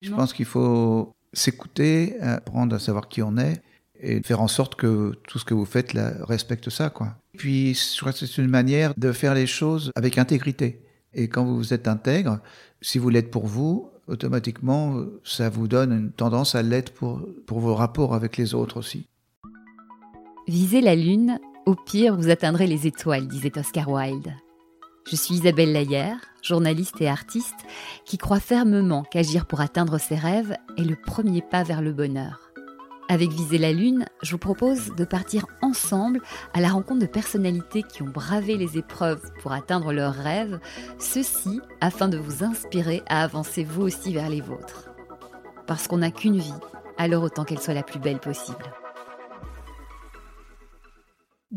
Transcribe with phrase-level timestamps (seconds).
[0.00, 3.62] Je pense qu'il faut s'écouter, apprendre à savoir qui on est
[4.00, 6.90] et faire en sorte que tout ce que vous faites là, respecte ça.
[6.90, 7.14] Quoi.
[7.36, 10.80] Puis, je crois que c'est une manière de faire les choses avec intégrité.
[11.12, 12.40] Et quand vous êtes intègre,
[12.80, 17.60] si vous l'êtes pour vous, automatiquement, ça vous donne une tendance à l'être pour, pour
[17.60, 19.06] vos rapports avec les autres aussi.
[20.48, 24.32] Visez la lune, au pire, vous atteindrez les étoiles, disait Oscar Wilde.
[25.10, 27.66] Je suis Isabelle Laillère, journaliste et artiste,
[28.04, 32.52] qui croit fermement qu'agir pour atteindre ses rêves est le premier pas vers le bonheur.
[33.08, 36.22] Avec Viser la Lune, je vous propose de partir ensemble
[36.54, 40.60] à la rencontre de personnalités qui ont bravé les épreuves pour atteindre leurs rêves,
[41.00, 44.90] ceci afin de vous inspirer à avancer vous aussi vers les vôtres.
[45.66, 46.54] Parce qu'on n'a qu'une vie,
[46.98, 48.64] alors autant qu'elle soit la plus belle possible.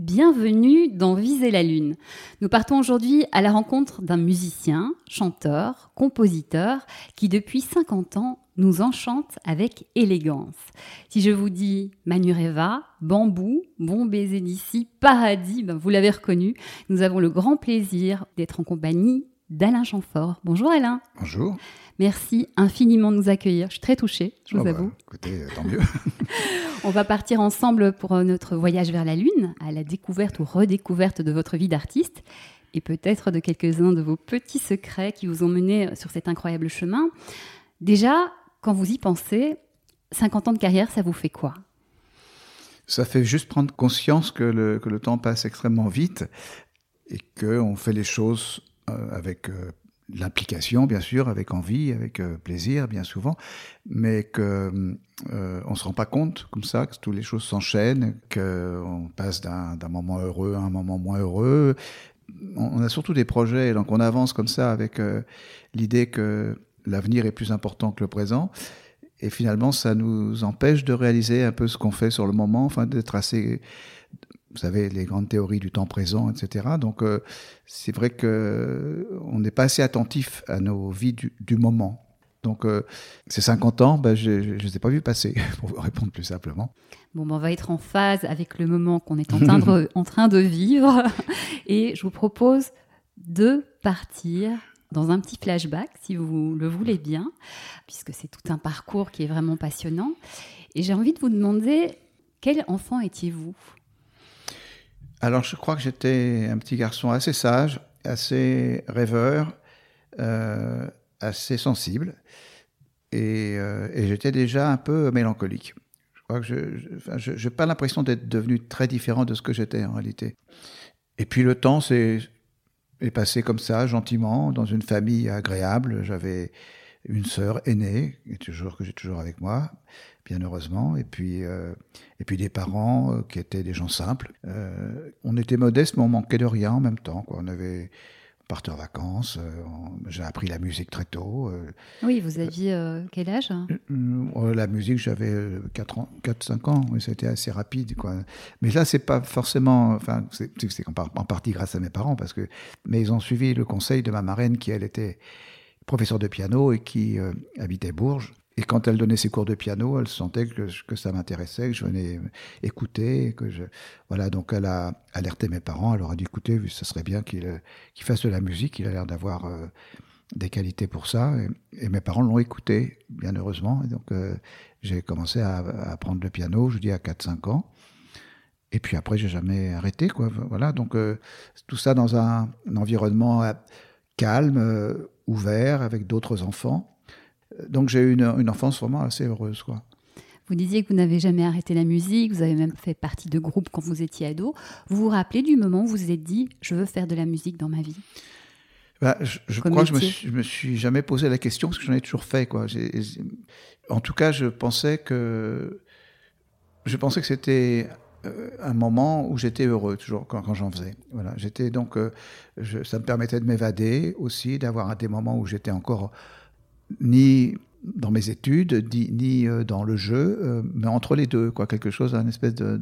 [0.06, 1.96] Bienvenue dans Viser la Lune.
[2.42, 6.86] Nous partons aujourd'hui à la rencontre d'un musicien, chanteur, compositeur
[7.16, 10.58] qui depuis 50 ans nous enchante avec élégance.
[11.08, 16.54] Si je vous dis Manureva, Bambou, Bon baiser d'ici, Paradis, ben vous l'avez reconnu,
[16.90, 20.40] nous avons le grand plaisir d'être en compagnie d'Alain Chamfort.
[20.44, 21.02] Bonjour Alain.
[21.20, 21.56] Bonjour.
[22.00, 23.68] Merci infiniment de nous accueillir.
[23.68, 24.92] Je suis très touchée, je vous Oh bah, avoue.
[25.02, 25.80] écoutez, tant mieux.
[26.84, 30.44] On va partir ensemble pour euh, notre voyage vers la Lune, à la découverte ou
[30.44, 32.24] redécouverte de votre vie d'artiste
[32.74, 36.68] et peut-être de quelques-uns de vos petits secrets qui vous ont mené sur cet incroyable
[36.68, 37.10] chemin.
[37.80, 39.58] Déjà, quand vous y pensez,
[40.12, 41.54] 50 ans de carrière, ça vous fait quoi?
[42.88, 46.26] Ça fait juste prendre conscience que le, que le temps passe extrêmement vite
[47.08, 49.72] et qu'on fait les choses euh, avec euh,
[50.14, 53.36] l'implication, bien sûr, avec envie, avec euh, plaisir, bien souvent,
[53.86, 54.98] mais que
[55.32, 59.78] euh, se rend pas compte comme ça que toutes les choses s'enchaînent, qu'on passe d'un
[59.90, 61.76] moment heureux à un moment moins heureux.
[62.56, 65.22] On, a surtout des projets, donc on avance comme ça avec euh,
[65.74, 68.52] l'idée que l'avenir est plus important que le présent.
[69.20, 72.66] Et finalement, ça nous empêche de réaliser un peu ce qu'on fait sur le moment,
[72.66, 73.62] enfin d'être assez,
[74.54, 76.76] vous savez, les grandes théories du temps présent, etc.
[76.80, 77.20] Donc, euh,
[77.66, 82.04] c'est vrai que on n'est pas assez attentif à nos vies du, du moment.
[82.44, 82.84] Donc, euh,
[83.28, 86.26] ces 50 ans, ben, je ne les ai pas vus passer, pour vous répondre plus
[86.26, 86.74] simplement.
[87.16, 89.90] Bon, ben, on va être en phase avec le moment qu'on est en train, de,
[89.96, 91.04] en train de vivre.
[91.66, 92.68] Et je vous propose
[93.18, 94.52] de partir
[94.92, 97.32] dans un petit flashback, si vous le voulez bien,
[97.88, 100.14] puisque c'est tout un parcours qui est vraiment passionnant.
[100.76, 101.98] Et j'ai envie de vous demander,
[102.42, 103.56] quel enfant étiez-vous?
[105.24, 109.58] Alors, je crois que j'étais un petit garçon assez sage, assez rêveur,
[110.20, 110.86] euh,
[111.22, 112.16] assez sensible,
[113.14, 115.76] et, euh, et j'étais déjà un peu mélancolique.
[116.14, 119.86] Je crois que je n'ai pas l'impression d'être devenu très différent de ce que j'étais
[119.86, 120.36] en réalité.
[121.18, 122.20] Et puis le temps s'est
[123.00, 126.04] est passé comme ça, gentiment, dans une famille agréable.
[126.04, 126.52] J'avais
[127.06, 129.72] une sœur aînée, que j'ai toujours avec moi,
[130.26, 131.74] bien heureusement, et puis, euh,
[132.20, 134.34] et puis des parents euh, qui étaient des gens simples.
[134.46, 137.24] Euh, on était modestes, mais on manquait de rien en même temps.
[137.24, 137.38] Quoi.
[137.42, 137.90] On avait
[138.42, 139.40] on partait en vacances,
[140.08, 141.50] j'ai appris la musique très tôt.
[142.04, 142.78] Oui, vous aviez
[143.14, 143.54] quel âge
[144.36, 145.34] euh, la musique, j'avais
[145.74, 147.96] 4-5 ans, oui, c'était assez rapide.
[147.96, 148.16] Quoi.
[148.62, 149.92] Mais là, c'est pas forcément.
[149.92, 150.52] Enfin, c'est
[150.88, 152.48] en, en partie grâce à mes parents, parce que.
[152.86, 155.18] Mais ils ont suivi le conseil de ma marraine, qui, elle, était
[155.86, 158.34] professeure de piano et qui euh, habitait Bourges.
[158.56, 161.74] Et quand elle donnait ses cours de piano, elle sentait que, que ça m'intéressait, que
[161.74, 162.20] je venais
[162.62, 163.34] écouter.
[163.34, 163.64] Que je...
[164.10, 165.94] Voilà, donc elle a alerté mes parents.
[165.94, 167.62] Elle leur a dit écoutez, ça serait bien qu'il
[167.96, 168.78] qu'il fasse de la musique.
[168.80, 169.66] Il a l'air d'avoir euh,
[170.36, 171.34] des qualités pour ça.
[171.72, 173.82] Et, mes parents l'ont écouté, bien heureusement.
[173.86, 174.36] Donc euh,
[174.84, 177.72] j'ai commencé à, à apprendre le piano, je dis à 4-5 ans.
[178.72, 180.10] Et puis après, j'ai jamais arrêté.
[180.10, 180.30] Quoi.
[180.50, 181.20] Voilà, donc euh,
[181.66, 183.52] tout ça dans un, environnement
[184.16, 186.93] calme, ouvert, avec d'autres enfants.
[187.70, 189.64] Donc j'ai eu une, une enfance vraiment assez heureuse.
[189.64, 189.84] Quoi.
[190.48, 193.40] Vous disiez que vous n'avez jamais arrêté la musique, vous avez même fait partie de
[193.40, 194.54] groupes quand vous étiez ado.
[194.90, 197.26] Vous vous rappelez du moment où vous vous êtes dit je veux faire de la
[197.26, 197.96] musique dans ma vie
[199.02, 201.78] Bah, je crois que je me, suis, je me suis jamais posé la question parce
[201.80, 202.46] que j'en ai toujours fait.
[202.46, 202.66] Quoi.
[203.90, 205.80] En tout cas, je pensais que
[206.86, 207.88] je pensais que c'était
[208.26, 210.96] euh, un moment où j'étais heureux toujours quand, quand j'en faisais.
[211.12, 212.12] Voilà, j'étais donc euh,
[212.58, 216.12] je- ça me permettait de m'évader aussi, d'avoir des moments où j'étais encore
[217.00, 221.68] ni dans mes études, ni, euh, dans le jeu, euh, mais entre les deux, quoi,
[221.68, 222.80] quelque chose, un espèce de,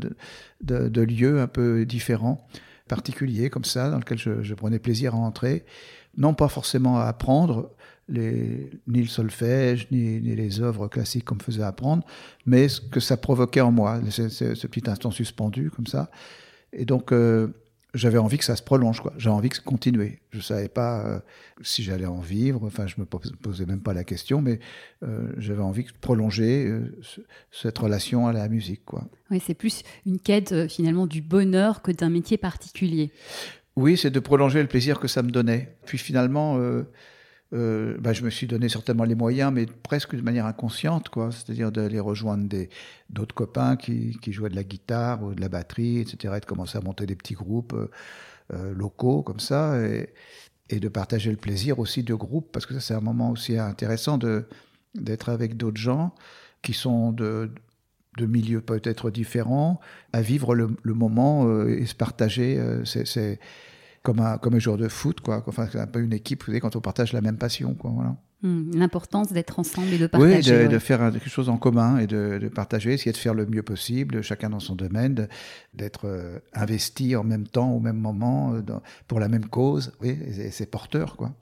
[0.62, 2.48] de, lieu un peu différent,
[2.88, 5.65] particulier comme ça, dans lequel je, prenais plaisir à entrer,
[6.18, 7.71] non pas forcément à apprendre
[8.09, 12.06] les, ni le solfège, ni, les œuvres classiques qu'on me faisait apprendre,
[12.45, 16.12] mais ce que ça provoquait en moi, ce petit instant suspendu comme ça.
[16.74, 17.48] Et donc, euh,
[17.94, 19.14] j'avais envie que ça se prolonge, quoi.
[19.18, 20.22] J'avais envie que ça continue.
[20.32, 21.20] Je savais pas euh,
[21.62, 22.66] si j'allais en vivre.
[22.66, 24.60] Enfin, je me posais même pas la question, mais
[25.04, 26.96] euh, j'avais envie de prolonger euh,
[27.52, 29.04] cette relation à la musique, quoi.
[29.30, 33.12] Oui, c'est plus une quête finalement du bonheur que d'un métier particulier.
[33.76, 35.76] Oui, c'est de prolonger le plaisir que ça me donnait.
[35.86, 36.60] Puis finalement,
[37.53, 41.31] euh, bah, je me suis donné certainement les moyens, mais presque de manière inconsciente, quoi.
[41.31, 42.48] C'est-à-dire d'aller rejoindre
[43.09, 46.77] d'autres copains qui, jouaient de la guitare ou de la batterie, etc., et de commencer
[46.77, 47.89] à monter des petits groupes euh,
[48.53, 50.13] euh, locaux comme ça, et,
[50.71, 54.18] de partager le plaisir aussi de groupe, parce que ça, c'est un moment aussi intéressant
[54.95, 56.15] d'être avec d'autres gens
[56.62, 57.51] qui sont de,
[58.18, 59.81] de milieux peut-être différents,
[60.13, 62.57] à vivre le, moment et se partager.
[62.86, 63.38] c'est
[64.03, 65.44] comme un, comme un joueur de foot, quoi.
[65.48, 67.92] Enfin, c'est un peu une équipe, vous savez, quand on partage la même passion, quoi.
[67.94, 68.15] Voilà.
[68.44, 70.51] Hmm, l'importance d'être ensemble et de partager.
[70.51, 73.36] Oui, de, de, faire quelque chose en commun et de, de, partager, essayer de faire
[73.36, 75.27] le mieux possible, chacun dans son domaine,
[75.75, 78.62] d'être euh, investi en même temps, au même moment, euh,
[79.07, 79.92] pour la même cause.
[80.01, 80.18] Oui,
[80.50, 81.33] c'est porteur, quoi.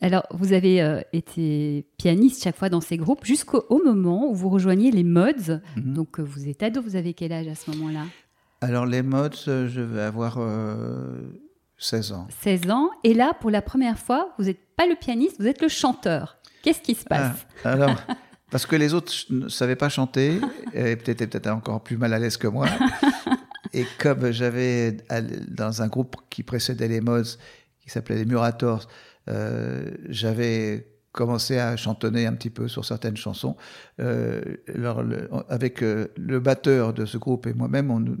[0.00, 4.48] Alors, vous avez euh, été pianiste chaque fois dans ces groupes jusqu'au moment où vous
[4.48, 5.60] rejoignez les Mods.
[5.76, 5.94] Mhm.
[5.94, 8.04] Donc, vous êtes ado, vous avez quel âge à ce moment-là?
[8.60, 10.38] Alors, les Mods, je vais avoir
[11.80, 12.28] 16 ans.
[12.42, 12.90] 16 ans.
[13.02, 16.38] Et là, pour la première fois, vous n'êtes pas le pianiste, vous êtes le chanteur.
[16.62, 17.46] Qu'est-ce qui se passe?
[17.64, 17.96] ah, Alors,
[18.50, 20.40] parce que les autres ne savaient pas chanter,
[20.74, 22.66] et peut-être peut-être encore plus mal à l'aise que moi.
[23.72, 24.98] et comme j'avais
[25.48, 27.38] dans un groupe qui précédait les Mods,
[27.80, 28.86] qui s'appelait les Murators,
[29.28, 33.56] euh, j'avais commencé à chantonner un petit peu sur certaines chansons.
[34.00, 34.42] Euh,
[35.48, 38.16] avec euh, le batteur de ce groupe et moi-même, nous,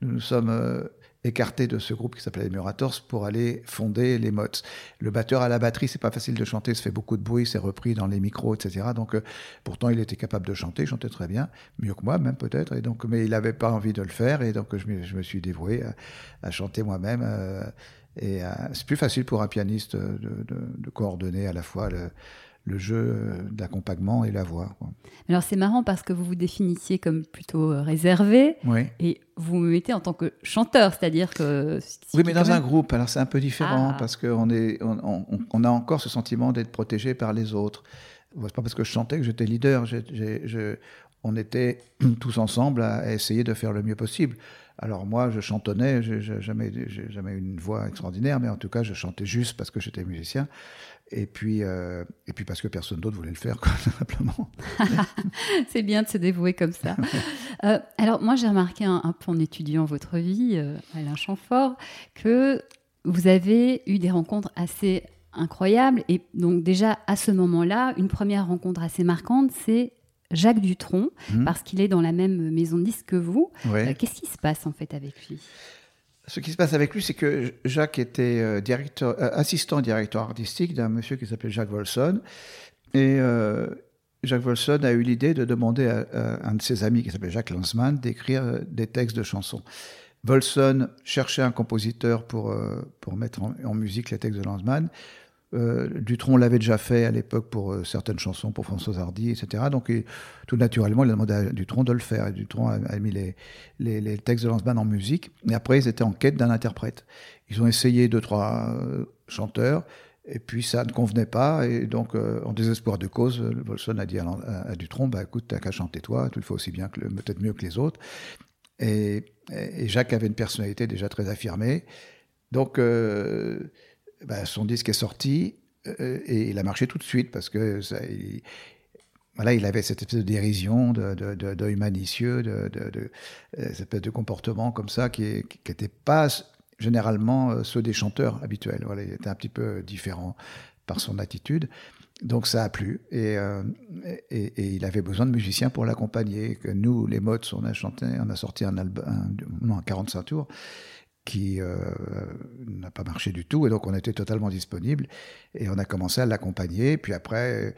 [0.00, 0.88] nous, sommes
[1.24, 4.62] écarté de ce groupe qui s'appelait les Murators pour aller fonder les Mots.
[5.00, 7.46] Le batteur à la batterie, c'est pas facile de chanter, ça fait beaucoup de bruit,
[7.46, 8.88] c'est repris dans les micros, etc.
[8.94, 9.22] Donc, euh,
[9.64, 11.48] pourtant, il était capable de chanter, il chantait très bien,
[11.78, 12.74] mieux que moi même peut-être.
[12.74, 15.40] Et donc, mais il n'avait pas envie de le faire, et donc je me, suis
[15.40, 15.82] dévoué
[16.42, 17.22] à, chanter moi-même.
[17.24, 17.64] Euh,
[18.20, 18.42] et
[18.72, 22.10] c'est plus facile pour un pianiste de, de coordonner à la fois le,
[22.66, 24.74] le jeu d'accompagnement et la voix.
[25.28, 28.86] Alors c'est marrant parce que vous vous définissiez comme plutôt euh, réservé oui.
[29.00, 31.78] et vous me mettez en tant que chanteur, c'est-à-dire que...
[32.14, 33.96] Oui, mais dans un groupe, alors c'est un peu différent ah.
[33.98, 37.82] parce qu'on on, on, a encore ce sentiment d'être protégé par les autres.
[38.42, 39.84] C'est pas parce que je chantais que j'étais leader.
[39.86, 40.76] je,
[41.22, 41.78] on était
[42.20, 44.36] tous ensemble à, essayer de faire le mieux possible.
[44.78, 46.72] Alors moi, je chantonnais, j'ai jamais,
[47.08, 50.04] jamais eu une voix extraordinaire, mais en tout cas, je chantais juste parce que j'étais
[50.04, 50.48] musicien.
[51.10, 54.50] Et puis, euh, et puis parce que personne d'autre voulait le faire, quoi, simplement.
[55.68, 56.96] c'est bien de se dévouer comme ça.
[57.64, 61.76] euh, alors, moi, j'ai remarqué un, peu en étudiant votre vie, euh, Alain Chamfort,
[62.14, 62.62] que
[63.04, 65.04] vous avez eu des rencontres assez
[65.34, 66.04] incroyables.
[66.08, 69.92] Et donc, déjà, à ce moment-là, une première rencontre assez marquante, c'est
[70.30, 71.44] Jacques Dutronc, mmh.
[71.44, 73.52] parce qu'il est dans la même maison de disques que vous.
[73.66, 75.40] Euh, qu'est-ce qui se passe, en fait, avec lui?
[76.26, 80.22] Ce qui se passe avec lui, c'est que Jacques était euh, directeur, euh, assistant directeur
[80.22, 82.20] artistique d'un monsieur qui s'appelait Jacques Volson.
[82.94, 83.66] Et euh,
[84.22, 86.06] Jacques Volson a eu l'idée de demander à,
[86.42, 89.62] un de ses amis qui s'appelait Jacques Lanzmann d'écrire des textes de chansons.
[90.22, 92.56] Volson cherchait un compositeur pour,
[93.02, 94.88] pour mettre en, musique les textes de Lanzmann.
[95.54, 99.64] Euh, Dutron l'avait déjà fait à l'époque pour euh, certaines chansons, pour François Hardy, etc.
[99.70, 99.92] Donc,
[100.46, 102.28] tout naturellement, il a demandé à Dutron de le faire.
[102.28, 103.12] Et Dutron a, mis
[103.78, 105.30] les, textes de Lanzmann en musique.
[105.48, 107.04] Et après, ils étaient en quête d'un interprète.
[107.48, 109.84] Ils ont essayé deux, trois euh, chanteurs.
[110.26, 114.18] Et puis ça ne convenait pas, et donc en désespoir de cause, Volson a dit
[114.18, 117.42] à, Dutron, bah écoute, t'as qu'à chanter toi, tu le fais aussi bien que peut-être
[117.42, 118.00] mieux que les autres.
[118.78, 119.26] Et,
[119.84, 121.84] Jacques avait une personnalité déjà très affirmée,
[122.52, 122.78] donc
[124.26, 127.80] bah, son disque est sorti euh, et il a marché tout de suite parce que
[127.80, 128.42] ça, il,
[129.64, 133.08] avait cette espèce de dérision, de, de, de, de euh,
[133.52, 136.28] cette espèce de comportement comme ça qui n'était pas
[136.78, 138.82] généralement euh, ceux des chanteurs habituels.
[138.86, 140.36] Voilà, il était un petit peu différent
[140.86, 141.68] par son attitude.
[142.22, 143.36] Donc ça a plu et,
[144.30, 146.58] il avait besoin de musiciens pour l'accompagner.
[146.72, 150.48] Nous, les modes, on a a sorti un album, un, non, un 45 tours
[151.24, 151.76] qui euh,
[152.66, 153.66] n'a pas marché du tout.
[153.66, 155.06] Et donc, on était totalement disponible.
[155.54, 156.98] Et on a commencé à l'accompagner.
[156.98, 157.74] Puis après,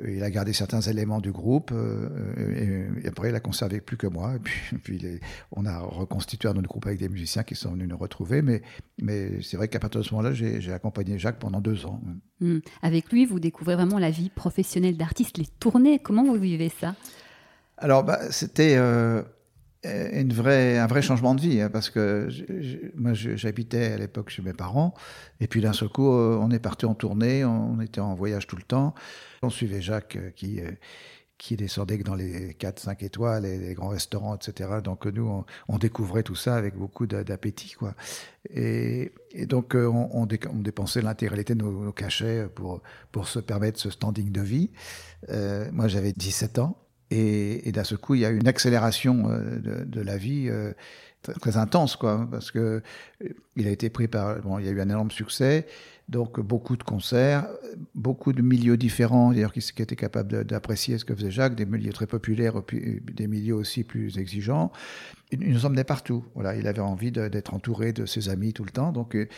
[0.00, 1.70] euh, il a gardé certains éléments du groupe.
[1.72, 4.34] Euh, et, après, il a conservé plus que moi.
[4.34, 5.20] Et puis, puis
[5.52, 8.42] on a reconstitué un autre groupe avec des musiciens qui sont venus nous retrouver.
[8.42, 8.62] Mais,
[9.00, 12.00] mais c'est vrai qu'à partir de ce moment-là, j'ai accompagné Jacques pendant deux ans.
[12.40, 12.58] Mmh.
[12.82, 16.00] Avec lui, vous découvrez vraiment la vie professionnelle d'artiste, les tournées.
[16.00, 16.96] Comment vous vivez ça?
[17.76, 18.76] Alors, bah, c'était
[19.84, 22.28] une vraie, un vrai changement de vie, hein, parce que
[22.96, 24.94] moi j'habitais à l'époque chez mes parents,
[25.40, 28.46] et puis d'un seul coup euh, on est parti en tournée, on était en voyage
[28.46, 28.94] tout le temps,
[29.42, 30.60] on suivait Jacques euh, qui,
[31.38, 34.80] qui descendaient dans les 4-5 étoiles les grands restaurants, etc.
[34.82, 37.74] Donc nous, on, découvrait tout ça avec beaucoup d'appétit.
[37.74, 37.94] quoi.
[38.50, 39.12] Et,
[39.46, 42.82] donc on, dépensait l'intégralité de nos, cachets pour,
[43.12, 44.70] pour se permettre ce standing de vie.
[45.70, 46.87] moi, j'avais 17 ans.
[47.10, 50.50] Et, d'un seul coup, il y a une accélération de, de la vie
[51.22, 52.82] très, intense, quoi, parce que
[53.56, 55.66] il a été pris par, bon, il y a eu un énorme succès,
[56.08, 57.46] donc beaucoup de concerts,
[57.94, 61.92] beaucoup de milieux différents, d'ailleurs qui, étaient capables d'apprécier ce que faisait Jacques, des milieux
[61.92, 64.72] très populaires, des milieux aussi plus exigeants.
[65.30, 66.24] Il, nous emmenait partout.
[66.34, 69.28] Voilà, il avait envie d'être entouré de ses amis tout le temps, donc euh,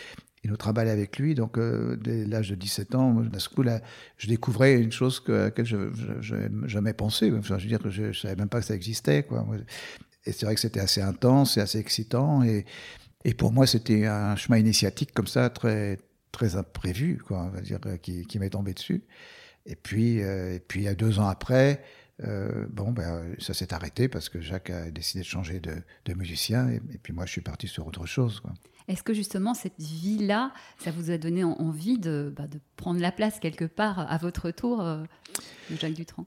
[0.42, 1.35] il nous travaillait avec lui.
[1.35, 3.80] Donc, euh, dès l'âge de 17 ans, ce coup-là,
[4.16, 7.30] je découvrais une chose que, à laquelle je n'avais jamais pensé.
[7.30, 9.26] Je ne savais même pas que ça existait.
[10.25, 12.42] Et c'est vrai que c'était assez intense et assez excitant.
[12.42, 12.64] Et,
[13.35, 15.99] pour moi, c'était un chemin initiatique comme ça, très,
[16.32, 17.20] très imprévu,
[18.02, 19.04] qui, m'est tombé dessus.
[19.66, 21.82] Et puis, euh, et puis, deux ans après,
[22.25, 25.75] euh, bon, ben, ça s'est arrêté parce que Jacques a décidé de changer de,
[26.05, 26.69] de musicien.
[26.69, 28.43] Et, puis moi, je suis parti sur autre chose.
[28.89, 33.12] Est-ce que justement cette vie-là, ça vous a donné envie de, bah, de, prendre la
[33.12, 35.03] place quelque part à votre tour euh,
[35.71, 36.27] de Jacques Dutronc?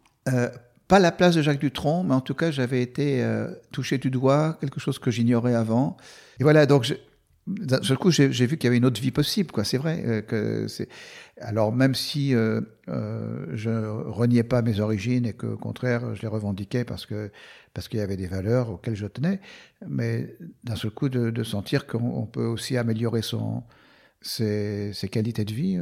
[0.88, 4.10] Pas la place de Jacques Dutronc, mais en tout cas, j'avais été euh, touché du
[4.10, 5.96] doigt, quelque chose que j'ignorais avant.
[6.40, 6.94] Et voilà, donc,
[7.48, 9.64] d'un coup, j'ai, vu qu'il y avait une autre vie possible, quoi.
[9.64, 10.88] C'est vrai euh, que c'est.
[11.42, 16.22] Alors, même si euh, euh, je reniais pas mes origines et que, au contraire, je
[16.22, 17.32] les revendiquais parce que
[17.74, 19.42] parce qu'il y avait des valeurs auxquelles je tenais,
[19.88, 23.64] mais d'un seul coup, de, sentir qu'on peut aussi améliorer son
[24.22, 25.80] ses, ses qualités de vie,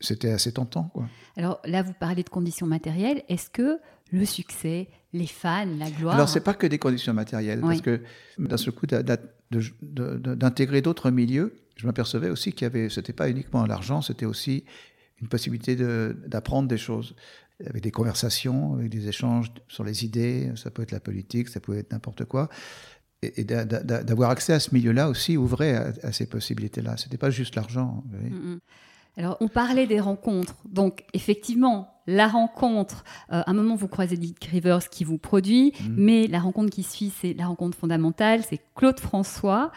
[0.00, 1.06] c'était assez tentant, quoi.
[1.36, 3.24] Alors là, vous parlez de conditions matérielles.
[3.28, 3.78] Est-ce que
[4.10, 6.14] le succès, les fans, la gloire.
[6.14, 8.00] Alors, c'est pas que des conditions matérielles, parce que
[8.38, 8.86] d'un seul coup,
[9.50, 14.64] d'intégrer d'autres milieux, je m'apercevais aussi qu'il y avait, c'était pas uniquement l'argent, c'était aussi
[15.20, 17.14] une possibilité d'apprendre des choses.
[17.66, 21.58] Avait des conversations, avec des échanges sur les idées, ça peut être la politique, ça
[21.58, 22.48] peut être n'importe quoi.
[23.22, 25.74] Et, d'avoir accès à ce milieu-là aussi ouvrait
[26.04, 26.96] à, ces possibilités-là.
[26.96, 28.04] C'était pas juste l'argent.
[29.18, 30.54] Alors, on parlait des rencontres.
[30.64, 35.72] Donc, effectivement, la rencontre, euh, à un moment, vous croisez Dick Rivers qui vous produit,
[35.80, 35.94] mm.
[35.96, 39.72] mais la rencontre qui suit, c'est la rencontre fondamentale, c'est Claude François.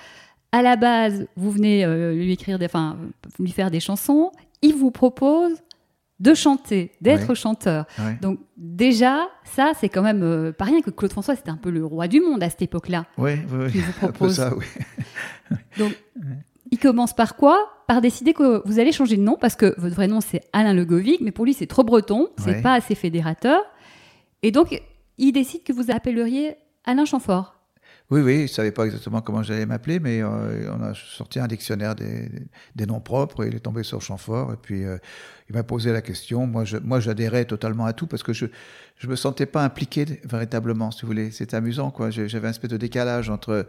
[0.51, 2.97] À la base, vous venez euh, lui écrire, des, enfin,
[3.39, 4.31] lui faire des chansons.
[4.61, 5.57] Il vous propose
[6.21, 7.85] de chanter, d'être chanteur.
[8.21, 11.71] Donc déjà, ça, c'est quand même euh, pas rien que Claude François, c'était un peu
[11.71, 13.07] le roi du monde à cette époque-là.
[13.17, 14.39] Oui, oui, vous propose.
[14.41, 15.57] Un peu ça, oui.
[15.79, 15.93] Donc,
[16.81, 20.07] commence par quoi Par décider que vous allez changer de nom parce que votre vrai
[20.07, 23.61] nom c'est Alain Legovic, mais pour lui c'est trop breton, c'est pas assez fédérateur.
[24.43, 24.81] Et donc
[25.17, 27.55] il décide que vous appelleriez Alain Chamfort.
[28.11, 31.39] Oui, oui, il ne savait pas exactement comment j'allais m'appeler, mais euh, on a sorti
[31.39, 34.51] un dictionnaire des, noms propres et il est tombé sur Chamfort.
[34.51, 34.97] Et puis euh,
[35.49, 36.45] il m'a posé la question.
[36.45, 38.47] Moi, je, moi, j'adhérais totalement à tout parce que je
[39.01, 41.31] ne me sentais pas impliqué véritablement, si vous voulez.
[41.31, 42.09] C'était amusant, quoi.
[42.09, 43.65] J'avais un espèce de décalage entre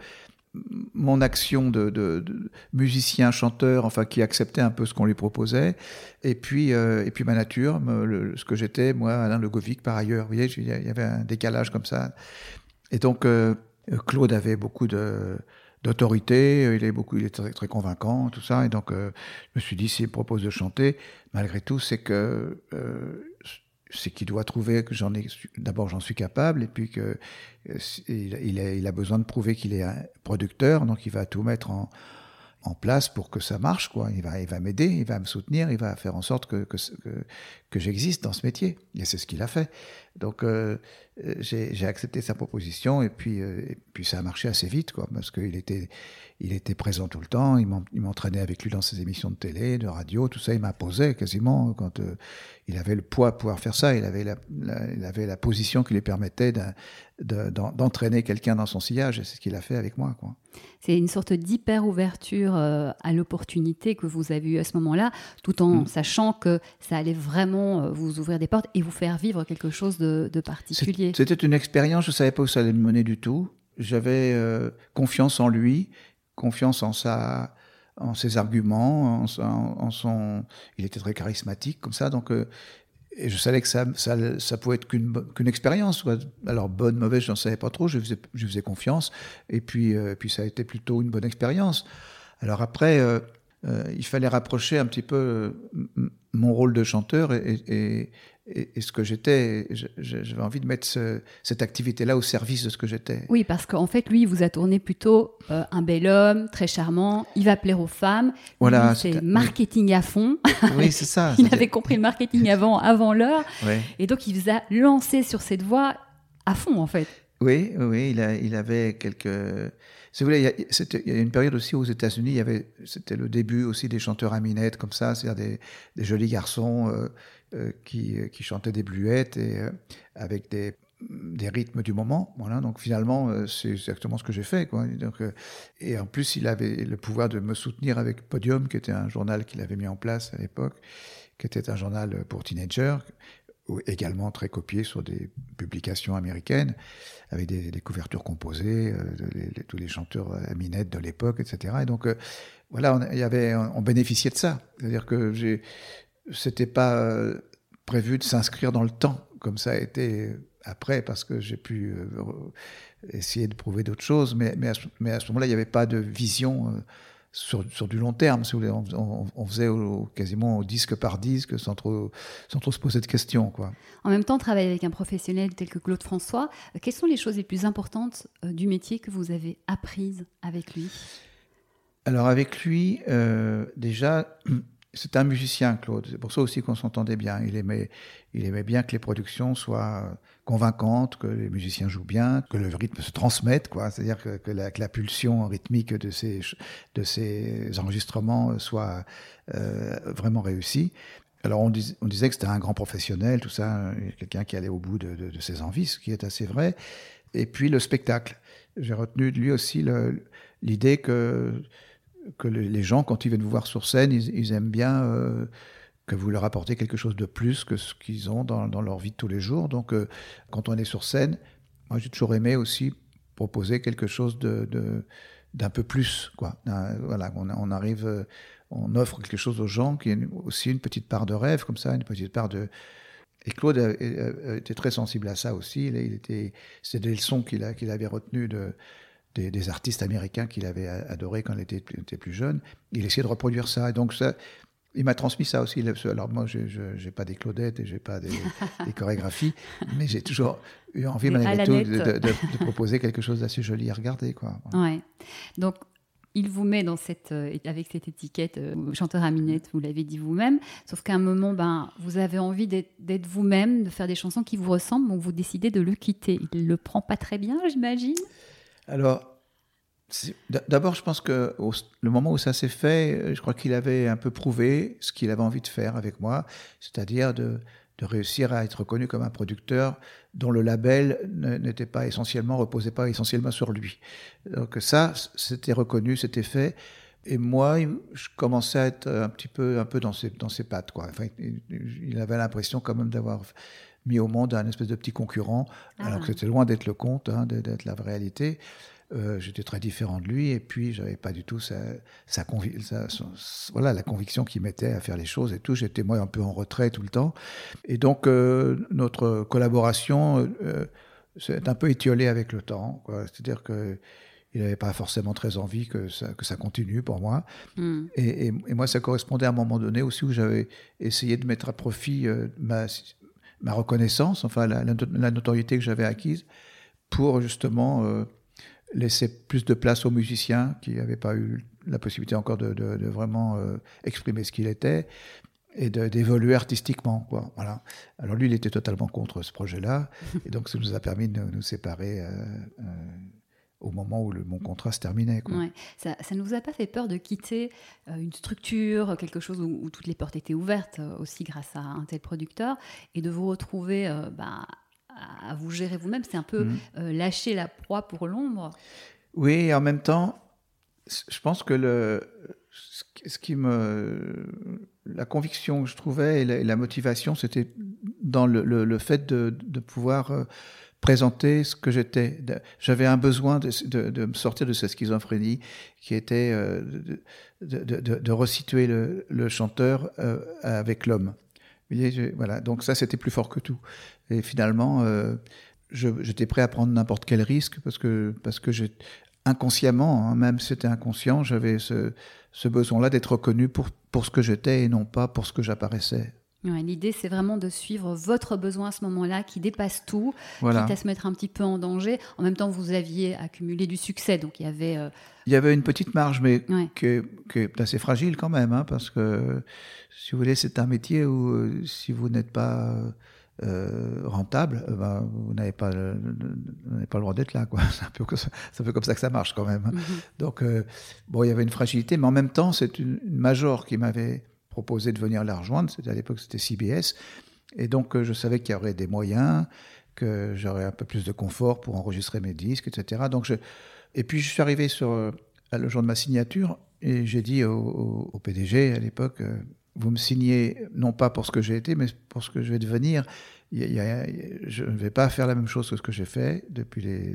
[0.54, 2.24] mon action de,
[2.72, 5.76] musicien, chanteur, enfin qui acceptait un peu ce qu'on lui proposait,
[6.22, 7.80] et puis euh, et puis ma nature,
[8.36, 10.26] ce que j'étais, moi, Alain Legovic par ailleurs.
[10.26, 12.14] Vous voyez, il y avait un décalage comme ça.
[12.90, 13.54] Et donc euh,
[14.06, 15.38] Claude avait beaucoup de
[15.82, 19.10] d'autorité, il est beaucoup, il est très, très convaincant, tout ça, et donc euh,
[19.46, 20.96] je me suis dit s'il propose de chanter,
[21.32, 22.62] malgré tout, c'est que
[23.94, 25.26] c'est qu'il doit trouver que j'en ai
[25.58, 27.18] d'abord j'en suis capable et puis que
[27.70, 31.42] euh, il, a, a besoin de prouver qu'il est un producteur donc il va tout
[31.42, 31.90] mettre en,
[32.64, 34.10] en place pour que ça marche quoi.
[34.14, 36.64] Il va il va m'aider il va me soutenir il va faire en sorte que
[36.64, 36.76] que,
[37.70, 38.78] que, j'existe dans ce métier.
[38.96, 39.70] Et c'est ce qu'il a fait.
[40.16, 40.78] Donc euh,
[41.40, 45.30] j'ai accepté sa proposition et puis euh, puis ça a marché assez vite quoi parce
[45.30, 45.88] qu'il était
[46.42, 47.68] il était présent tout le temps, il
[48.00, 51.72] m'entraînait avec lui dans ses émissions de télé, de radio, tout ça, il m'imposait quasiment
[51.72, 52.16] quand euh,
[52.66, 55.84] il avait le poids de pouvoir faire ça, il avait la, il avait la position
[55.84, 56.52] qui lui permettait
[57.20, 60.16] d'entraîner quelqu'un dans son sillage, et c'est ce qu'il a fait avec moi.
[60.84, 65.12] C'est une sorte d'hyper-ouverture euh, à l'opportunité que vous avez eue à ce moment-là,
[65.42, 65.86] tout en mm.
[65.86, 69.70] sachant que ça allait vraiment euh, vous ouvrir des portes et vous faire vivre quelque
[69.70, 71.12] chose de, de particulier.
[71.16, 73.48] C'était une expérience, je ne savais pas où ça allait me mener du tout.
[73.78, 74.36] J'avais
[74.92, 75.88] confiance en lui
[76.34, 77.54] confiance en sa
[77.98, 80.44] en ses arguments, en, son,
[80.78, 82.48] il était très charismatique comme ça, donc euh,
[83.16, 86.04] et je savais que ça, ça, ça pouvait être qu'une qu'une expérience.
[86.46, 87.88] Alors bonne, mauvaise, j'en savais pas trop.
[87.88, 89.12] Je faisais, je faisais confiance,
[89.50, 91.84] et puis euh, puis ça a été plutôt une bonne expérience.
[92.40, 93.20] Alors après, euh,
[93.96, 95.54] il fallait rapprocher un petit peu
[96.32, 98.10] mon rôle de chanteur et, et,
[98.46, 99.68] ce que j'étais.
[99.98, 100.86] J'avais envie de mettre
[101.42, 103.24] cette activité-là au service de ce que j'étais.
[103.28, 106.66] Oui, parce qu'en fait, lui, il vous a tourné plutôt euh, un bel homme, très
[106.66, 108.32] charmant, il va plaire aux femmes.
[108.60, 108.94] Voilà.
[108.94, 110.38] C'est marketing à fond.
[110.76, 111.34] Oui, c'est ça.
[111.38, 113.44] il avait compris le marketing avant, avant l'heure.
[113.98, 115.96] Et donc, il vous a lancé sur cette voie
[116.46, 117.06] à fond, en fait.
[117.40, 119.72] Oui, oui, il, a, il avait quelques.
[120.12, 120.52] Si vous voulez, il y, a,
[121.06, 123.88] il y, a, une période aussi aux États-Unis, il y avait, c'était le début aussi
[123.88, 125.60] des chanteurs à minette comme ça, c'est-à-dire des,
[125.96, 127.08] des, jolis garçons euh,
[127.84, 129.70] qui, qui, chantaient des bluettes et euh,
[130.14, 130.74] avec des,
[131.48, 132.34] rythmes du moment.
[132.38, 134.70] Voilà, donc finalement, c'est exactement ce que j'ai fait.
[135.80, 139.08] Et en plus, il avait le pouvoir de me soutenir avec Podium, qui était un
[139.08, 140.74] journal qu'il avait mis en place à l'époque,
[141.38, 142.98] qui était un journal pour teenagers
[143.86, 146.74] également très copié sur des publications américaines,
[147.30, 151.74] avec des, couvertures composées, euh, tous les chanteurs à minette de l'époque, etc.
[151.82, 152.14] Et donc, euh,
[152.70, 154.60] voilà, on, y avait, on, bénéficiait de ça.
[154.78, 155.62] C'est-à-dire que j'ai,
[156.30, 157.40] c'était pas euh,
[157.86, 160.30] prévu de s'inscrire dans le temps, comme ça a été
[160.64, 161.94] après, parce que j'ai pu
[163.10, 165.64] essayer de prouver d'autres choses, mais, mais, à, mais à ce moment-là, il n'y avait
[165.64, 166.72] pas de vision
[167.32, 168.70] sur, sur, du long terme, si vous voulez.
[168.70, 169.68] On, on, faisait
[170.14, 172.12] quasiment au disque par disque sans trop,
[172.48, 173.50] sans trop se poser de questions.
[173.50, 173.72] Quoi.
[174.04, 177.16] En même temps, travailler avec un professionnel tel que Claude François, euh, quelles sont les
[177.16, 180.90] choses les plus importantes euh, du métier que vous avez apprises avec lui?
[182.04, 184.38] Alors avec lui, euh, déjà,
[184.94, 186.06] c'est un musicien, Claude.
[186.10, 187.40] C'est pour ça aussi qu'on s'entendait bien.
[187.42, 187.88] Il aimait,
[188.34, 192.68] il aimait bien que les productions soient convaincantes, que les musiciens jouent bien, que le
[192.74, 193.90] rythme se transmette, quoi.
[193.90, 196.40] C'est-à-dire que, la, la, pulsion rythmique de ces,
[196.94, 199.04] de ces enregistrements soit
[199.54, 200.92] euh, vraiment réussie.
[201.42, 204.78] Alors on, on disait que c'était un grand professionnel, tout ça, quelqu'un qui allait au
[204.78, 206.76] bout de, de, ses envies, ce qui est assez vrai.
[207.34, 208.38] Et puis le spectacle.
[208.76, 209.84] J'ai retenu de lui aussi
[210.62, 211.62] l'idée que
[212.38, 215.46] que les gens, quand ils viennent vous voir sur scène, ils, aiment bien euh,
[216.06, 219.10] que vous leur apportez quelque chose de plus que ce qu'ils ont dans, leur vie
[219.10, 219.68] de tous les jours.
[219.68, 220.08] Donc, euh,
[220.50, 221.38] quand on est sur scène,
[221.90, 222.94] moi, j'ai toujours aimé aussi
[223.34, 226.60] proposer quelque chose d'un peu plus, quoi.
[226.64, 228.24] Voilà, on, arrive, euh,
[228.70, 231.76] on offre quelque chose aux gens qui est aussi une petite part de rêve, comme
[231.76, 232.68] ça, une petite part de.
[233.44, 235.88] Et Claude était très sensible à ça aussi.
[235.88, 236.52] Il était,
[236.94, 238.72] des leçons qu'il, qu'il avait retenues de,
[239.34, 242.60] des, artistes américains qu'il avait adorés quand il était, plus jeune.
[242.92, 243.90] Il essayait de reproduire ça.
[243.90, 244.34] Et donc, ça,
[244.94, 245.84] il m'a transmis ça aussi.
[246.04, 249.54] Alors, moi, je n'ai pas des Claudettes et je n'ai pas des, chorégraphies,
[249.96, 250.58] mais j'ai toujours
[250.94, 254.34] eu envie, malgré tout, de, proposer quelque chose d'assez joli à regarder.
[254.34, 254.60] Quoi.
[254.74, 255.00] Ouais.
[255.58, 255.76] Donc,
[256.34, 260.04] il vous met dans cette, euh, avec cette étiquette euh, chanteur à minette, vous l'avez
[260.04, 264.14] dit vous-même, sauf qu'à un moment, ben, vous avez envie d'être vous-même, de faire des
[264.14, 266.40] chansons qui vous ressemblent, donc vous décidez de le quitter.
[266.52, 268.14] Il ne le prend pas très bien, j'imagine?
[268.88, 269.32] Alors,
[270.68, 271.54] d'abord, je pense que
[272.00, 275.30] le moment où ça s'est fait, je crois qu'il avait un peu prouvé ce qu'il
[275.30, 276.46] avait envie de faire avec moi,
[276.80, 277.60] c'est-à-dire de,
[278.02, 279.94] réussir à être reconnu comme un producteur
[280.34, 284.00] dont le label n'était pas essentiellement, reposait pas essentiellement sur lui.
[284.44, 286.74] Donc ça, c'était reconnu, c'était fait.
[287.24, 287.78] Et moi,
[288.12, 291.06] je commençais à être un petit peu, un peu dans ses, dans ses pattes, quoi.
[291.08, 293.42] Enfin, il avait l'impression quand même d'avoir
[294.06, 295.66] mis au monde un espèce de petit concurrent,
[295.98, 296.26] alors que ah.
[296.28, 298.58] c'était loin d'être le conte, hein, d'être la réalité.
[299.14, 301.76] Euh, j'étais très différent de lui et puis j'avais pas du tout sa,
[302.26, 302.46] sa,
[303.74, 305.74] voilà la conviction qu'il mettait à faire les choses et tout.
[305.74, 307.34] J'étais moi un peu en retrait tout le temps
[307.84, 310.86] et donc euh, notre collaboration euh,
[311.36, 313.04] s'est un peu étiolée avec le temps.
[313.08, 313.98] C'est-à-dire que
[314.54, 317.44] il n'avait pas forcément très envie que ça, que ça continue pour moi.
[317.76, 318.06] Hmm.
[318.16, 320.68] Et, et, moi, ça correspondait à un moment donné aussi où j'avais
[321.00, 322.26] essayé de mettre à profit
[322.58, 322.86] ma,
[323.62, 324.84] ma reconnaissance, enfin la,
[325.30, 326.44] notoriété que j'avais acquise,
[327.10, 328.24] pour justement euh,
[328.92, 333.56] laisser plus de place aux musiciens qui n'avaient pas eu la possibilité encore de, vraiment
[333.56, 335.06] euh, exprimer ce qu'il était
[335.74, 337.26] et d'évoluer artistiquement.
[337.30, 337.50] Quoi.
[337.56, 337.82] Voilà.
[338.18, 340.10] Alors lui, il était totalement contre ce projet-là,
[340.44, 342.22] et donc ça nous a permis de nous séparer.
[343.82, 345.42] Au moment où le, mon contrat se terminait.
[345.42, 345.66] Quoi.
[345.96, 347.72] Ça ne vous a pas fait peur de quitter
[348.08, 351.80] euh, une structure, quelque chose où, toutes les portes étaient ouvertes euh, aussi grâce à
[351.80, 352.76] un tel producteur,
[353.16, 354.66] et de vous retrouver euh, bah,
[355.08, 357.10] à vous gérer vous-même C'est un peu mmh.
[357.10, 358.70] lâcher la proie pour l'ombre
[359.34, 360.38] Oui, et en même temps,
[361.06, 362.20] je pense que le,
[362.70, 364.46] ce qui me,
[365.04, 367.74] la conviction que je trouvais et la, motivation, c'était
[368.22, 370.46] dans le, le, fait de, de pouvoir
[371.02, 372.38] présenter ce que j'étais.
[372.78, 375.58] J'avais un besoin de, me sortir de cette schizophrénie
[376.00, 376.80] qui était euh,
[377.60, 381.34] de, resituer le, chanteur euh, avec l'homme.
[382.36, 383.78] Voilà, donc ça c'était plus fort que tout.
[384.30, 385.34] Et finalement, euh,
[385.90, 388.70] j'étais prêt à prendre n'importe quel risque parce que parce que
[389.44, 392.12] inconsciemment, hein, même si c'était inconscient, j'avais ce,
[392.52, 395.62] ce besoin-là d'être reconnu pour pour ce que j'étais et non pas pour ce que
[395.62, 396.32] j'apparaissais.
[396.64, 400.82] L'idée, c'est vraiment de suivre votre besoin à ce moment-là qui dépasse tout, voilà.
[400.82, 402.20] quitte à se mettre un petit peu en danger.
[402.38, 404.96] En même temps, vous aviez accumulé du succès, donc il y avait...
[404.96, 405.08] Euh,
[405.46, 409.10] il y avait une petite marge, mais qui, est, assez fragile quand même, hein, parce
[409.10, 409.60] que,
[410.16, 412.96] si vous voulez, c'est un métier où euh, si vous n'êtes pas...
[413.62, 417.66] Euh, rentable, ben, vous n'avez pas, pas le droit d'être là.
[417.92, 418.48] C'est un, peu comme ça,
[418.80, 419.82] un peu comme ça que ça marche quand même.
[419.86, 419.92] Hein.
[419.92, 420.38] Mm-hmm.
[420.38, 420.64] Donc,
[421.28, 423.98] bon, il y avait une fragilité, mais en même temps, c'est une, une major qui
[423.98, 424.42] m'avait
[424.72, 425.90] proposé de venir la rejoindre.
[425.90, 427.14] C'était à l'époque, c'était CBS.
[427.76, 429.66] Et donc, euh, je savais qu'il y aurait des moyens,
[430.14, 433.24] que j'aurais un peu plus de confort pour enregistrer mes disques, etc.
[433.30, 433.54] Donc, je...
[434.14, 435.30] Et puis, je suis arrivé sur euh,
[435.72, 439.56] le jour de ma signature et j'ai dit au, PDG à l'époque, euh,
[439.94, 442.72] vous me signez non pas pour ce que j'ai été, mais pour ce que je
[442.72, 443.24] vais devenir.
[443.72, 447.34] je ne vais pas faire la même chose que ce que j'ai fait depuis les,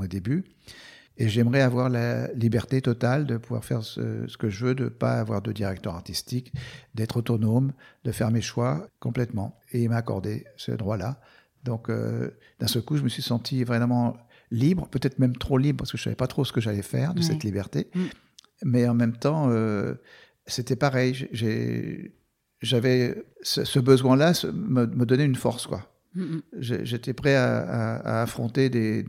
[0.00, 0.44] les, débuts.
[1.18, 4.88] Et j'aimerais avoir la liberté totale de pouvoir faire ce, que je veux, de ne
[4.88, 6.52] pas avoir de directeur artistique,
[6.94, 7.72] d'être autonome,
[8.04, 9.58] de faire mes choix complètement.
[9.72, 11.20] Et il m'a accordé ce droit-là.
[11.64, 14.16] Donc, euh, d'un seul coup, je me suis senti vraiment
[14.52, 16.82] libre, peut-être même trop libre, parce que je ne savais pas trop ce que j'allais
[16.82, 17.88] faire de cette liberté.
[17.94, 18.04] Mm.
[18.62, 19.94] Mais en même temps, euh,
[20.46, 21.28] c'était pareil.
[22.62, 25.97] J'avais ce, besoin-là, me, me donnait une force, quoi.
[26.58, 29.04] J'étais prêt à, affronter,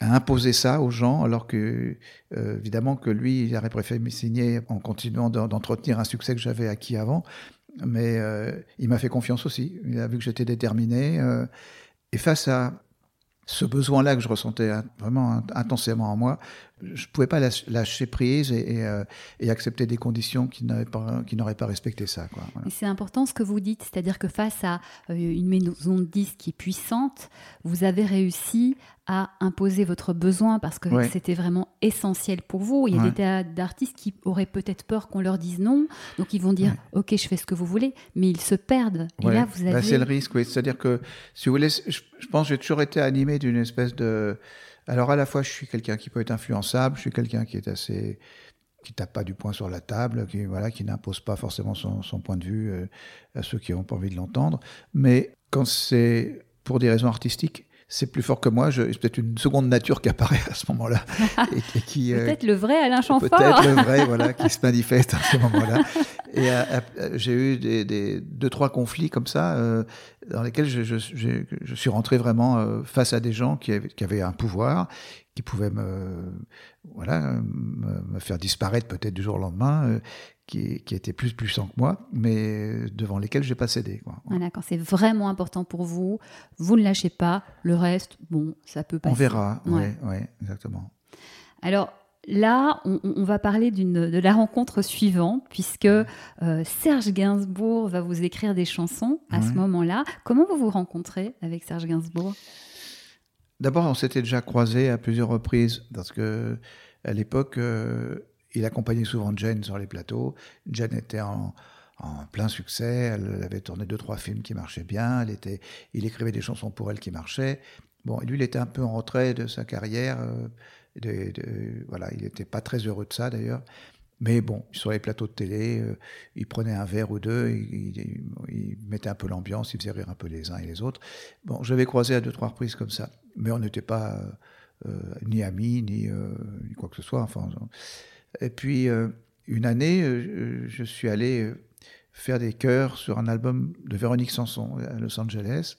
[0.00, 1.96] à imposer ça aux gens, alors que,
[2.36, 6.40] euh, évidemment, que lui, il aurait préféré me signer en continuant d'entretenir un succès que
[6.40, 7.22] j'avais acquis avant.
[7.86, 9.80] Mais euh, il m'a fait confiance aussi.
[9.84, 11.20] Il a vu que j'étais déterminé.
[11.20, 11.46] Euh,
[12.12, 12.82] et face à
[13.46, 16.38] ce besoin-là que je ressentais vraiment intensément en moi,
[16.82, 19.04] je ne pouvais pas lâcher prise et, euh,
[19.48, 21.22] accepter des conditions qui n'auraient pas,
[21.58, 22.28] pas, respecté ça.
[22.66, 26.04] Et c'est important ce que vous dites, c'est-à-dire que face à euh, une maison de
[26.04, 27.30] disques qui est puissante,
[27.64, 32.86] vous avez réussi à imposer votre besoin parce que c'était vraiment essentiel pour vous.
[32.86, 36.32] Il y a des tas d'artistes qui auraient peut-être peur qu'on leur dise non, donc
[36.32, 39.08] ils vont dire ok je fais ce que vous voulez, mais ils se perdent.
[39.22, 39.82] Et là vous bah, avez.
[39.82, 40.44] c'est le risque, oui.
[40.44, 41.00] C'est-à-dire que
[41.34, 44.38] si vous voulez, je, je pense que j'ai toujours été animé d'une espèce de
[44.90, 47.56] alors à la fois, je suis quelqu'un qui peut être influençable, je suis quelqu'un qui
[47.56, 48.18] est assez
[48.82, 52.20] qui tape pas du poing sur la table, qui voilà, qui n'impose pas forcément son,
[52.20, 52.86] point de vue euh,
[53.36, 54.58] à ceux qui n'ont pas envie de l'entendre.
[54.92, 58.70] Mais quand c'est pour des raisons artistiques, c'est plus fort que moi.
[58.70, 61.04] C'est peut-être une seconde nature qui apparaît à ce moment-là.
[61.86, 63.28] qui euh, peut-être le vrai Alain Chamfort.
[63.28, 65.82] Peut-être le vrai, voilà, qui se manifeste à ce moment-là.
[66.32, 66.62] Et euh,
[67.14, 69.82] j'ai eu des, deux, trois conflits comme ça, euh,
[70.30, 74.22] dans lesquels je, je, suis rentré vraiment face à des gens qui avaient, qui avaient
[74.22, 74.86] un pouvoir,
[75.34, 76.32] qui pouvaient me,
[76.94, 79.98] voilà, me, faire disparaître peut-être du jour au lendemain,
[80.50, 84.00] qui, qui, étaient plus puissants que moi, mais devant lesquels j'ai pas cédé.
[84.04, 84.20] Quoi.
[84.26, 86.18] Voilà, quand c'est vraiment important pour vous,
[86.58, 87.42] vous ne lâchez pas.
[87.62, 89.12] Le reste, bon, ça peut passer.
[89.12, 90.90] On verra, oui, ouais, exactement.
[91.62, 91.92] Alors,
[92.28, 96.04] Là, on, va parler de la rencontre suivante, puisque euh,
[96.64, 100.04] Serge Gainsbourg va vous écrire des chansons à ce moment-là.
[100.22, 102.34] Comment vous vous rencontrez avec Serge Gainsbourg?
[103.58, 106.58] D'abord, on s'était déjà croisés à plusieurs reprises, parce que
[107.04, 108.18] à l'époque, euh,
[108.54, 110.34] il accompagnait souvent Jane sur les plateaux.
[110.70, 111.54] Jane était en,
[112.32, 113.12] plein succès.
[113.14, 115.26] Elle avait tourné deux, trois films qui marchaient bien.
[115.92, 117.60] Il écrivait des chansons pour elle qui marchaient.
[118.04, 120.18] Bon, lui, il était un peu en retrait de sa carrière.
[120.20, 123.62] Euh, voilà, il n'était pas très heureux de ça d'ailleurs.
[124.20, 125.98] Mais bon, sur les plateaux de télé, euh,
[126.36, 130.14] il prenait un verre ou deux, il, mettait un peu l'ambiance, il faisait rire un
[130.14, 131.00] peu les uns et les autres.
[131.44, 133.10] Bon, je l'avais croisé à deux, trois reprises comme ça.
[133.36, 134.20] Mais on n'était pas
[134.86, 137.22] euh, ni amis, ni, ni, quoi que ce soit.
[137.22, 137.48] Enfin,
[138.40, 139.08] et puis, euh,
[139.46, 141.64] une année, euh, je suis allé euh,
[142.12, 145.76] faire des chœurs sur un album de Véronique Sanson à Los Angeles.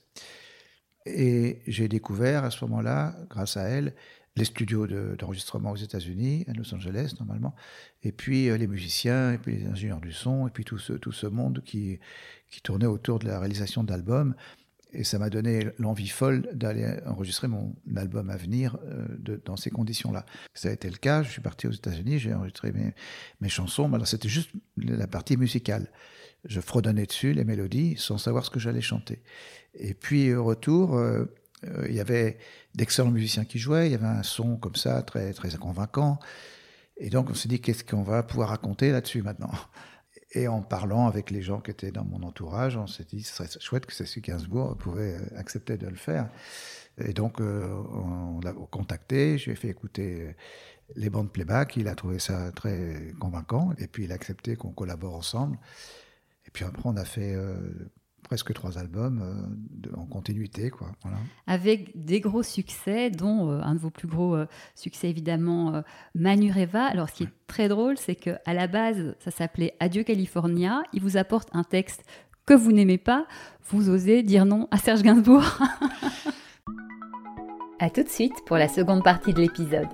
[1.05, 3.95] Et j'ai découvert à ce moment-là, grâce à elle,
[4.35, 7.53] les studios d'enregistrement aux États-Unis, à Los Angeles normalement,
[8.03, 11.11] et puis les musiciens, et puis les ingénieurs du son, et puis tout ce, tout
[11.11, 11.99] ce monde qui,
[12.49, 14.35] qui tournait autour de la réalisation d'albums.
[14.93, 19.69] Et ça m'a donné l'envie folle d'aller enregistrer mon album à venir euh, dans ces
[19.69, 20.25] conditions-là.
[20.53, 21.23] Ça a été le cas.
[21.23, 22.93] Je suis parti aux États-Unis, j'ai enregistré mes,
[23.39, 23.87] mes chansons.
[23.87, 25.91] Mais alors c'était juste la partie musicale.
[26.45, 29.21] Je fredonnais dessus les mélodies sans savoir ce que j'allais chanter.
[29.75, 31.25] Et puis au retour, euh,
[31.65, 32.37] euh, il y avait
[32.75, 33.87] d'excellents musiciens qui jouaient.
[33.87, 36.19] Il y avait un son comme ça très très convaincant.
[36.97, 39.51] Et donc on s'est dit qu'est-ce qu'on va pouvoir raconter là-dessus maintenant?
[40.33, 43.33] Et en parlant avec les gens qui étaient dans mon entourage, on s'est dit ce
[43.33, 46.29] serait chouette que Cécile Gainsbourg pouvait euh, accepter de le faire.
[46.97, 50.33] Et donc, euh, on, l'a contacté, je lui ai fait écouter euh,
[50.95, 54.71] les bandes playback, il a trouvé ça très convaincant, et puis il a accepté qu'on
[54.71, 55.57] collabore ensemble.
[56.45, 57.35] Et puis après, on a fait
[58.23, 60.69] presque trois albums euh, en continuité.
[60.69, 60.91] Quoi,
[61.47, 65.83] Avec des gros succès, dont euh, un de vos plus gros euh, succès évidemment,
[66.15, 66.85] Manureva.
[66.85, 70.83] Alors ce qui est très drôle, c'est qu'à la base, ça s'appelait Adieu California.
[70.93, 72.03] Il vous apporte un texte
[72.45, 73.27] que vous n'aimez pas,
[73.69, 75.43] vous osez dire non à Serge Gainsbourg.
[77.79, 79.89] A tout de suite pour la seconde partie de l'épisode.